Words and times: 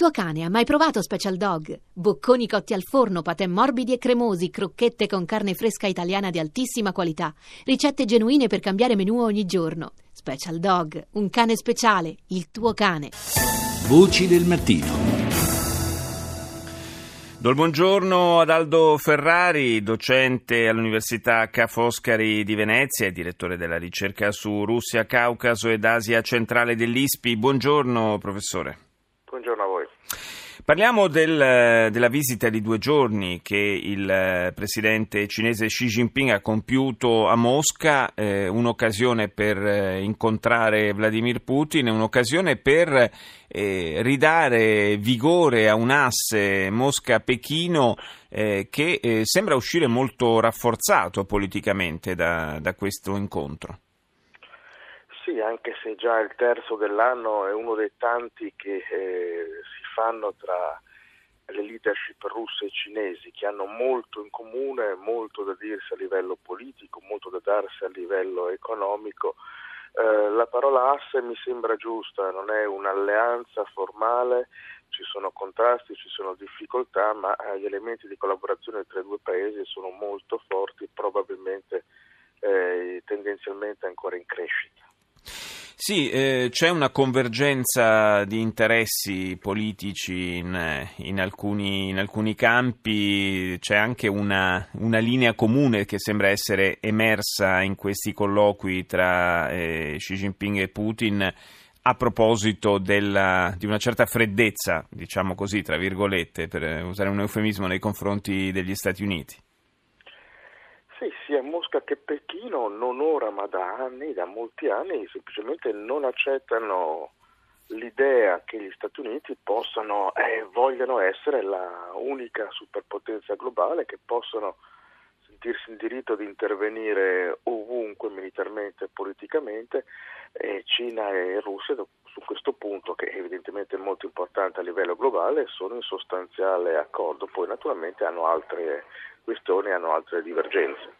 tuo 0.00 0.10
cane 0.10 0.44
ha 0.44 0.48
mai 0.48 0.64
provato 0.64 1.02
Special 1.02 1.36
Dog? 1.36 1.78
Bocconi 1.92 2.48
cotti 2.48 2.72
al 2.72 2.82
forno, 2.82 3.20
patè 3.20 3.46
morbidi 3.46 3.92
e 3.92 3.98
cremosi, 3.98 4.48
crocchette 4.48 5.06
con 5.06 5.26
carne 5.26 5.52
fresca 5.52 5.86
italiana 5.86 6.30
di 6.30 6.38
altissima 6.38 6.90
qualità, 6.90 7.34
ricette 7.66 8.06
genuine 8.06 8.46
per 8.46 8.60
cambiare 8.60 8.96
menù 8.96 9.20
ogni 9.20 9.44
giorno. 9.44 9.92
Special 10.10 10.58
Dog, 10.58 11.06
un 11.12 11.28
cane 11.28 11.54
speciale, 11.54 12.16
il 12.28 12.50
tuo 12.50 12.72
cane. 12.72 13.10
Voci 13.88 14.26
del 14.26 14.46
mattino. 14.46 14.86
Do 17.36 17.50
il 17.50 17.54
buongiorno 17.54 18.40
ad 18.40 18.48
Aldo 18.48 18.96
Ferrari, 18.96 19.82
docente 19.82 20.66
all'Università 20.66 21.50
Ca' 21.50 21.66
Foscari 21.66 22.42
di 22.42 22.54
Venezia 22.54 23.06
e 23.06 23.12
direttore 23.12 23.58
della 23.58 23.76
ricerca 23.76 24.32
su 24.32 24.64
Russia, 24.64 25.04
Caucaso 25.04 25.68
ed 25.68 25.84
Asia 25.84 26.22
centrale 26.22 26.74
dell'ISPI. 26.74 27.36
Buongiorno 27.36 28.16
professore. 28.16 28.88
Parliamo 30.70 31.08
del, 31.08 31.90
della 31.90 32.08
visita 32.08 32.48
di 32.48 32.60
due 32.60 32.78
giorni 32.78 33.40
che 33.42 33.56
il 33.56 34.52
presidente 34.54 35.26
cinese 35.26 35.66
Xi 35.66 35.86
Jinping 35.86 36.30
ha 36.30 36.40
compiuto 36.40 37.26
a 37.26 37.34
Mosca, 37.34 38.14
eh, 38.14 38.46
un'occasione 38.46 39.26
per 39.30 39.56
eh, 39.56 40.00
incontrare 40.00 40.92
Vladimir 40.92 41.42
Putin, 41.42 41.88
un'occasione 41.88 42.54
per 42.54 43.10
eh, 43.48 43.98
ridare 44.02 44.96
vigore 44.96 45.68
a 45.68 45.74
un 45.74 45.90
asse 45.90 46.70
Mosca-Pechino 46.70 47.96
eh, 48.28 48.68
che 48.70 49.00
eh, 49.02 49.22
sembra 49.24 49.56
uscire 49.56 49.88
molto 49.88 50.38
rafforzato 50.38 51.24
politicamente 51.24 52.14
da, 52.14 52.60
da 52.60 52.74
questo 52.74 53.16
incontro. 53.16 53.80
Sì, 55.30 55.38
anche 55.38 55.76
se 55.80 55.94
già 55.94 56.18
il 56.18 56.34
terzo 56.34 56.74
dell'anno 56.74 57.46
è 57.46 57.52
uno 57.52 57.76
dei 57.76 57.92
tanti 57.96 58.52
che 58.56 58.78
eh, 58.78 59.46
si 59.62 59.84
fanno 59.94 60.34
tra 60.34 60.82
le 61.46 61.62
leadership 61.62 62.20
russe 62.24 62.64
e 62.64 62.70
cinesi 62.70 63.30
che 63.30 63.46
hanno 63.46 63.66
molto 63.66 64.24
in 64.24 64.30
comune, 64.30 64.94
molto 64.94 65.44
da 65.44 65.54
dirsi 65.54 65.92
a 65.92 65.96
livello 65.98 66.36
politico, 66.42 67.00
molto 67.02 67.30
da 67.30 67.38
darsi 67.44 67.84
a 67.84 67.88
livello 67.90 68.48
economico. 68.48 69.36
Eh, 69.92 70.30
la 70.30 70.48
parola 70.48 70.94
asse 70.94 71.22
mi 71.22 71.36
sembra 71.44 71.76
giusta, 71.76 72.32
non 72.32 72.50
è 72.50 72.64
un'alleanza 72.64 73.62
formale, 73.66 74.48
ci 74.88 75.04
sono 75.04 75.30
contrasti, 75.30 75.94
ci 75.94 76.08
sono 76.08 76.34
difficoltà, 76.34 77.12
ma 77.12 77.36
eh, 77.36 77.60
gli 77.60 77.66
elementi 77.66 78.08
di 78.08 78.16
collaborazione 78.16 78.84
tra 78.88 78.98
i 78.98 79.04
due 79.04 79.18
paesi 79.22 79.64
sono 79.64 79.90
molto 79.90 80.42
forti, 80.48 80.88
probabilmente 80.92 81.84
eh, 82.40 83.00
tendenzialmente 83.04 83.86
ancora 83.86 84.16
in 84.16 84.26
crescita. 84.26 84.89
Sì, 85.82 86.10
eh, 86.10 86.48
c'è 86.50 86.68
una 86.68 86.90
convergenza 86.90 88.24
di 88.26 88.38
interessi 88.38 89.38
politici 89.40 90.36
in, 90.36 90.86
in, 90.96 91.18
alcuni, 91.18 91.88
in 91.88 91.98
alcuni, 91.98 92.34
campi, 92.34 93.56
c'è 93.58 93.76
anche 93.76 94.06
una, 94.06 94.68
una, 94.72 94.98
linea 94.98 95.32
comune 95.32 95.86
che 95.86 95.98
sembra 95.98 96.28
essere 96.28 96.76
emersa 96.80 97.62
in 97.62 97.76
questi 97.76 98.12
colloqui 98.12 98.84
tra 98.84 99.48
eh, 99.48 99.94
Xi 99.96 100.16
Jinping 100.16 100.58
e 100.58 100.68
Putin 100.68 101.32
a 101.82 101.94
proposito 101.94 102.76
della, 102.76 103.54
di 103.56 103.64
una 103.64 103.78
certa 103.78 104.04
freddezza, 104.04 104.86
diciamo 104.90 105.34
così, 105.34 105.62
tra 105.62 105.78
virgolette, 105.78 106.46
per 106.46 106.84
usare 106.84 107.08
un 107.08 107.20
eufemismo 107.20 107.66
nei 107.66 107.78
confronti 107.78 108.52
degli 108.52 108.74
Stati 108.74 109.02
Uniti. 109.02 109.34
Sì, 111.00 111.10
sia 111.24 111.40
Mosca 111.40 111.80
che 111.80 111.96
Pechino 111.96 112.68
non 112.68 113.00
ora 113.00 113.30
ma 113.30 113.46
da 113.46 113.74
anni, 113.76 114.12
da 114.12 114.26
molti 114.26 114.68
anni, 114.68 115.08
semplicemente 115.10 115.72
non 115.72 116.04
accettano 116.04 117.12
l'idea 117.68 118.42
che 118.44 118.60
gli 118.60 118.70
Stati 118.72 119.00
Uniti 119.00 119.34
possano 119.42 120.14
e 120.14 120.40
eh, 120.40 120.42
vogliano 120.52 120.98
essere 120.98 121.40
la 121.40 121.92
unica 121.94 122.46
superpotenza 122.50 123.34
globale, 123.34 123.86
che 123.86 123.98
possano 124.04 124.56
sentirsi 125.26 125.70
in 125.70 125.78
diritto 125.78 126.16
di 126.16 126.26
intervenire 126.26 127.38
ovunque 127.44 128.10
militarmente 128.10 128.84
e 128.84 128.90
politicamente 128.92 129.86
e 130.32 130.62
Cina 130.66 131.08
e 131.12 131.40
Russia 131.40 131.76
su 131.76 132.20
questo 132.26 132.52
punto 132.52 132.94
che 132.94 133.06
evidentemente 133.06 133.76
è 133.76 133.78
molto 133.78 134.04
importante 134.04 134.60
a 134.60 134.62
livello 134.62 134.96
globale 134.96 135.46
sono 135.46 135.76
in 135.76 135.82
sostanziale 135.82 136.76
accordo, 136.76 137.24
poi 137.24 137.46
naturalmente 137.46 138.04
hanno 138.04 138.26
altre 138.26 138.84
questioni, 139.24 139.70
hanno 139.70 139.94
altre 139.94 140.22
divergenze. 140.22 140.99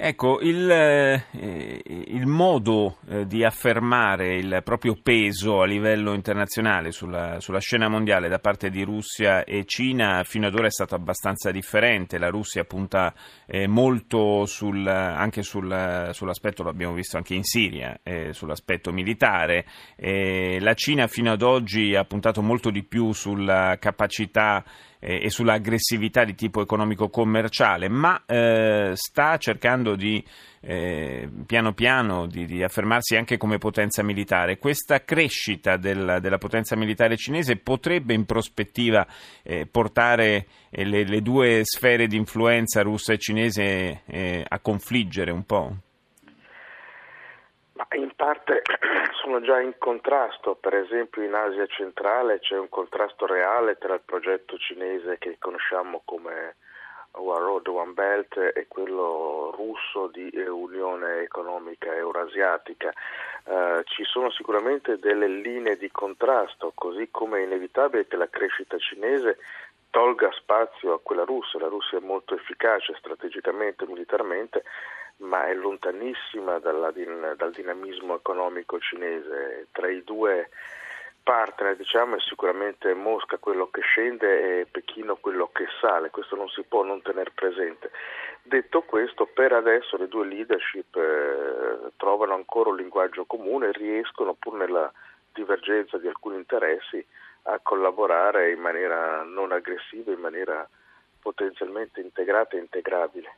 Ecco, 0.00 0.38
il, 0.42 0.70
eh, 0.70 1.82
il 1.82 2.24
modo 2.24 2.98
eh, 3.08 3.26
di 3.26 3.42
affermare 3.42 4.36
il 4.36 4.60
proprio 4.62 4.96
peso 5.02 5.60
a 5.60 5.66
livello 5.66 6.12
internazionale 6.14 6.92
sulla, 6.92 7.40
sulla, 7.40 7.58
scena 7.58 7.88
mondiale 7.88 8.28
da 8.28 8.38
parte 8.38 8.70
di 8.70 8.84
Russia 8.84 9.42
e 9.42 9.64
Cina 9.64 10.22
fino 10.22 10.46
ad 10.46 10.54
ora 10.54 10.68
è 10.68 10.70
stato 10.70 10.94
abbastanza 10.94 11.50
differente. 11.50 12.16
La 12.18 12.28
Russia 12.28 12.62
punta 12.62 13.12
eh, 13.44 13.66
molto 13.66 14.46
sul, 14.46 14.86
anche 14.86 15.42
sul, 15.42 16.10
sull'aspetto, 16.12 16.62
lo 16.62 16.70
abbiamo 16.70 16.94
visto 16.94 17.16
anche 17.16 17.34
in 17.34 17.42
Siria, 17.42 17.98
eh, 18.04 18.32
sull'aspetto 18.32 18.92
militare. 18.92 19.66
la 19.96 20.74
Cina 20.74 21.08
fino 21.08 21.32
ad 21.32 21.42
oggi 21.42 21.96
ha 21.96 22.04
puntato 22.04 22.40
molto 22.40 22.70
di 22.70 22.84
più 22.84 23.10
sulla 23.10 23.76
capacità 23.80 24.62
eh, 25.00 25.24
e 25.24 25.30
sull'aggressività 25.30 26.24
di 26.24 26.34
tipo 26.34 26.60
economico-commerciale, 26.60 27.88
ma 27.88 28.22
eh, 28.26 28.92
sta 28.94 29.36
cercando 29.38 29.87
di 29.94 30.24
eh, 30.60 31.28
piano 31.46 31.72
piano 31.72 32.26
di, 32.26 32.46
di, 32.46 32.62
affermarsi 32.62 33.16
anche 33.16 33.36
come 33.36 33.58
potenza 33.58 34.02
militare. 34.02 34.58
Questa 34.58 35.04
crescita 35.04 35.76
del, 35.76 36.18
della 36.20 36.38
potenza 36.38 36.76
militare 36.76 37.16
cinese 37.16 37.56
potrebbe 37.56 38.14
in 38.14 38.24
prospettiva 38.26 39.06
eh, 39.42 39.66
portare 39.66 40.46
eh, 40.70 40.84
le, 40.84 41.04
le, 41.04 41.22
due 41.22 41.60
sfere 41.64 42.06
di 42.06 42.16
influenza 42.16 42.82
russa 42.82 43.12
e 43.12 43.18
cinese 43.18 44.02
eh, 44.06 44.44
a 44.46 44.58
confliggere 44.60 45.30
un 45.30 45.44
po'? 45.44 45.72
In 47.96 48.12
parte 48.16 48.62
sono 49.22 49.40
già 49.40 49.60
in 49.60 49.74
contrasto, 49.78 50.56
per 50.56 50.74
esempio 50.74 51.22
in 51.22 51.32
Asia 51.32 51.66
centrale 51.66 52.38
c'è 52.40 52.58
un 52.58 52.68
contrasto 52.68 53.24
reale 53.26 53.78
tra 53.78 53.94
il 53.94 54.02
progetto 54.04 54.58
cinese 54.58 55.16
che 55.18 55.36
conosciamo 55.38 56.02
come 56.04 56.56
One 57.12 57.40
Road, 57.40 57.66
One 57.68 57.92
Belt 57.92 58.36
e 58.36 58.66
quello 58.68 59.52
russo 59.56 60.08
di 60.08 60.30
Unione 60.36 61.20
Economica 61.20 61.94
Eurasiatica. 61.94 62.92
Uh, 63.44 63.82
ci 63.84 64.04
sono 64.04 64.30
sicuramente 64.30 64.98
delle 64.98 65.26
linee 65.26 65.76
di 65.76 65.90
contrasto, 65.90 66.72
così 66.74 67.08
come 67.10 67.38
è 67.38 67.44
inevitabile 67.44 68.06
che 68.06 68.16
la 68.16 68.28
crescita 68.28 68.76
cinese 68.78 69.38
tolga 69.90 70.30
spazio 70.32 70.94
a 70.94 71.00
quella 71.00 71.24
russa. 71.24 71.58
La 71.58 71.68
Russia 71.68 71.98
è 71.98 72.02
molto 72.02 72.34
efficace 72.34 72.94
strategicamente 72.98 73.84
e 73.84 73.88
militarmente, 73.88 74.64
ma 75.18 75.46
è 75.46 75.54
lontanissima 75.54 76.58
dalla, 76.58 76.92
dal 76.92 77.50
dinamismo 77.52 78.16
economico 78.16 78.78
cinese. 78.78 79.68
Tra 79.72 79.88
i 79.88 80.04
due 80.04 80.50
partner 81.28 81.76
diciamo, 81.76 82.16
è 82.16 82.20
sicuramente 82.20 82.94
Mosca 82.94 83.36
quello 83.36 83.68
che 83.70 83.82
scende 83.82 84.60
e 84.60 84.64
Pechino 84.64 85.16
quello 85.16 85.50
che 85.52 85.66
sale, 85.78 86.08
questo 86.08 86.36
non 86.36 86.48
si 86.48 86.62
può 86.62 86.82
non 86.82 87.02
tenere 87.02 87.32
presente. 87.34 87.90
Detto 88.42 88.80
questo, 88.80 89.26
per 89.26 89.52
adesso 89.52 89.98
le 89.98 90.08
due 90.08 90.26
leadership 90.26 90.96
eh, 90.96 91.90
trovano 91.98 92.32
ancora 92.32 92.70
un 92.70 92.76
linguaggio 92.76 93.26
comune, 93.26 93.72
riescono 93.72 94.32
pur 94.32 94.54
nella 94.54 94.90
divergenza 95.34 95.98
di 95.98 96.08
alcuni 96.08 96.36
interessi 96.36 97.06
a 97.42 97.60
collaborare 97.62 98.50
in 98.52 98.60
maniera 98.60 99.22
non 99.22 99.52
aggressiva, 99.52 100.10
in 100.10 100.20
maniera 100.20 100.66
potenzialmente 101.20 102.00
integrata 102.00 102.56
e 102.56 102.60
integrabile. 102.60 103.36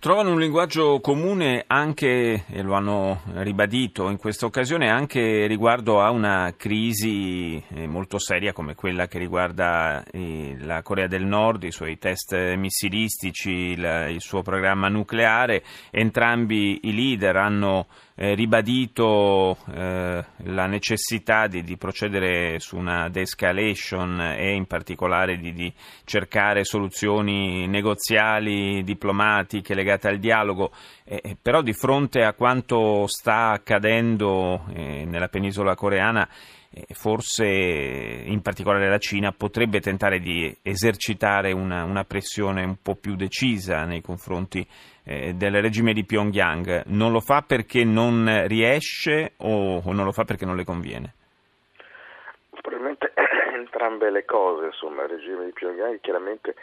Trovano 0.00 0.32
un 0.32 0.40
linguaggio 0.40 0.98
comune 1.00 1.62
anche, 1.66 2.44
e 2.48 2.62
lo 2.62 2.72
hanno 2.72 3.20
ribadito 3.34 4.08
in 4.08 4.16
questa 4.16 4.46
occasione, 4.46 4.88
anche 4.88 5.46
riguardo 5.46 6.00
a 6.00 6.08
una 6.08 6.54
crisi 6.56 7.62
eh, 7.74 7.86
molto 7.86 8.18
seria 8.18 8.54
come 8.54 8.74
quella 8.74 9.06
che 9.08 9.18
riguarda 9.18 10.02
eh, 10.10 10.56
la 10.60 10.80
Corea 10.80 11.06
del 11.06 11.26
Nord, 11.26 11.64
i 11.64 11.70
suoi 11.70 11.98
test 11.98 12.32
missilistici, 12.54 13.50
il, 13.50 14.06
il 14.12 14.20
suo 14.22 14.40
programma 14.40 14.88
nucleare. 14.88 15.62
Entrambi 15.90 16.80
i 16.84 16.94
leader 16.94 17.36
hanno 17.36 17.86
eh, 18.22 18.34
ribadito 18.34 19.56
eh, 19.72 20.22
la 20.36 20.66
necessità 20.66 21.46
di, 21.46 21.62
di, 21.62 21.78
procedere 21.78 22.60
su 22.60 22.76
una 22.76 23.08
de-escalation 23.08 24.20
e 24.20 24.52
in 24.52 24.66
particolare 24.66 25.38
di, 25.38 25.54
di, 25.54 25.72
cercare 26.04 26.64
soluzioni 26.64 27.66
negoziali, 27.66 28.84
diplomatiche 28.84 29.72
legate 29.72 30.08
al 30.08 30.18
dialogo, 30.18 30.70
eh, 31.04 31.34
però 31.40 31.62
di 31.62 31.72
fronte 31.72 32.22
a 32.22 32.34
quanto 32.34 33.06
sta 33.06 33.52
accadendo 33.52 34.66
eh, 34.74 35.06
nella 35.06 35.28
penisola 35.28 35.74
coreana 35.74 36.28
forse 36.92 37.46
in 37.46 38.40
particolare 38.42 38.88
la 38.88 38.98
Cina 38.98 39.32
potrebbe 39.32 39.80
tentare 39.80 40.20
di 40.20 40.56
esercitare 40.62 41.52
una, 41.52 41.84
una 41.84 42.04
pressione 42.04 42.62
un 42.62 42.76
po' 42.80 42.94
più 42.94 43.16
decisa 43.16 43.84
nei 43.84 44.00
confronti 44.00 44.66
eh, 45.04 45.34
del 45.34 45.60
regime 45.60 45.92
di 45.92 46.04
Pyongyang. 46.04 46.84
Non 46.86 47.10
lo 47.10 47.20
fa 47.20 47.42
perché 47.42 47.84
non 47.84 48.46
riesce 48.46 49.32
o, 49.38 49.82
o 49.84 49.92
non 49.92 50.04
lo 50.04 50.12
fa 50.12 50.24
perché 50.24 50.44
non 50.44 50.56
le 50.56 50.64
conviene? 50.64 51.14
Probabilmente 52.50 53.12
entrambe 53.14 53.56
entrambe 53.58 54.10
le 54.10 54.24
cose, 54.24 54.66
insomma, 54.66 55.02
il 55.02 55.08
regime 55.08 55.46
di 55.46 55.52
Pyongyang 55.52 56.00
chiaramente 56.00 56.54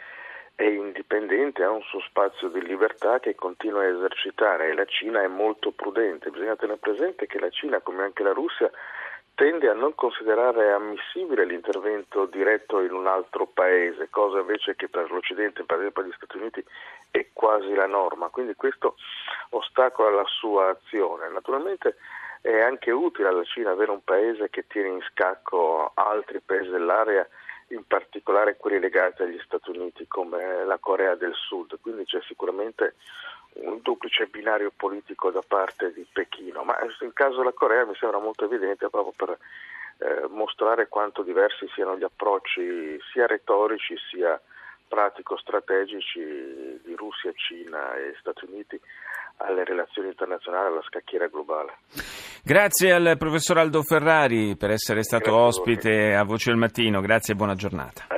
è 0.54 0.64
indipendente, 0.64 1.62
ha 1.62 1.70
un 1.70 1.82
suo 1.82 2.00
spazio 2.00 2.48
di 2.48 2.60
libertà 2.64 3.20
che 3.20 3.36
continua 3.36 3.82
a 3.82 3.86
esercitare 3.86 4.70
e 4.70 4.74
la 4.74 4.86
Cina 4.86 5.22
è 5.22 5.28
molto 5.28 5.70
prudente. 5.70 6.30
Bisogna 6.30 6.56
tenere 6.56 6.78
presente 6.78 7.26
che 7.26 7.38
la 7.38 7.50
Cina, 7.50 7.78
come 7.80 8.02
anche 8.02 8.24
la 8.24 8.32
Russia, 8.32 8.68
tende 9.38 9.68
a 9.68 9.72
non 9.72 9.94
considerare 9.94 10.72
ammissibile 10.72 11.44
l'intervento 11.44 12.26
diretto 12.26 12.80
in 12.80 12.92
un 12.92 13.06
altro 13.06 13.46
paese, 13.46 14.08
cosa 14.10 14.40
invece 14.40 14.74
che 14.74 14.88
per 14.88 15.08
l'Occidente, 15.12 15.62
per 15.62 15.78
esempio 15.78 16.02
gli 16.02 16.12
Stati 16.16 16.38
Uniti, 16.38 16.64
è 17.12 17.24
quasi 17.32 17.72
la 17.72 17.86
norma. 17.86 18.30
Quindi 18.30 18.56
questo 18.56 18.96
ostacola 19.50 20.10
la 20.10 20.24
sua 20.26 20.70
azione. 20.70 21.28
Naturalmente 21.28 21.98
è 22.40 22.58
anche 22.58 22.90
utile 22.90 23.28
alla 23.28 23.44
Cina 23.44 23.70
avere 23.70 23.92
un 23.92 24.02
paese 24.02 24.50
che 24.50 24.66
tiene 24.66 24.88
in 24.88 25.02
scacco 25.12 25.92
altri 25.94 26.40
paesi 26.40 26.70
dell'area 26.70 27.24
in 27.68 27.86
particolare 27.86 28.56
quelli 28.56 28.80
legati 28.80 29.22
agli 29.22 29.38
Stati 29.44 29.70
Uniti 29.70 30.08
come 30.08 30.64
la 30.64 30.78
Corea 30.78 31.14
del 31.14 31.34
Sud, 31.34 31.78
quindi 31.80 32.04
c'è 32.06 32.20
sicuramente 32.22 32.96
un 33.54 33.80
duplice 33.82 34.26
binario 34.26 34.72
politico 34.74 35.30
da 35.30 35.42
parte 35.46 35.92
di 35.92 36.06
Pechino, 36.10 36.62
ma 36.62 36.76
nel 37.00 37.12
caso 37.12 37.38
della 37.38 37.52
Corea 37.52 37.84
mi 37.84 37.94
sembra 37.96 38.18
molto 38.18 38.44
evidente 38.44 38.88
proprio 38.88 39.12
per 39.16 39.38
eh, 39.98 40.26
mostrare 40.28 40.88
quanto 40.88 41.22
diversi 41.22 41.66
siano 41.74 41.96
gli 41.96 42.04
approcci 42.04 42.98
sia 43.12 43.26
retorici 43.26 43.96
sia 44.10 44.40
pratico-strategici 44.86 46.80
di 46.82 46.94
Russia, 46.94 47.32
Cina 47.34 47.94
e 47.94 48.14
Stati 48.18 48.46
Uniti 48.48 48.80
alle 49.38 49.64
relazioni 49.64 50.08
internazionali, 50.08 50.72
alla 50.72 50.82
scacchiera 50.82 51.26
globale. 51.26 51.78
Grazie 52.42 52.92
al 52.92 53.16
professor 53.18 53.58
Aldo 53.58 53.82
Ferrari 53.82 54.56
per 54.56 54.70
essere 54.70 55.02
stato 55.02 55.30
Grazie 55.30 55.46
ospite 55.46 56.14
a, 56.14 56.20
a 56.20 56.24
Voce 56.24 56.50
del 56.50 56.58
Mattino, 56.58 57.00
grazie 57.00 57.34
e 57.34 57.36
buona 57.36 57.54
giornata. 57.54 58.17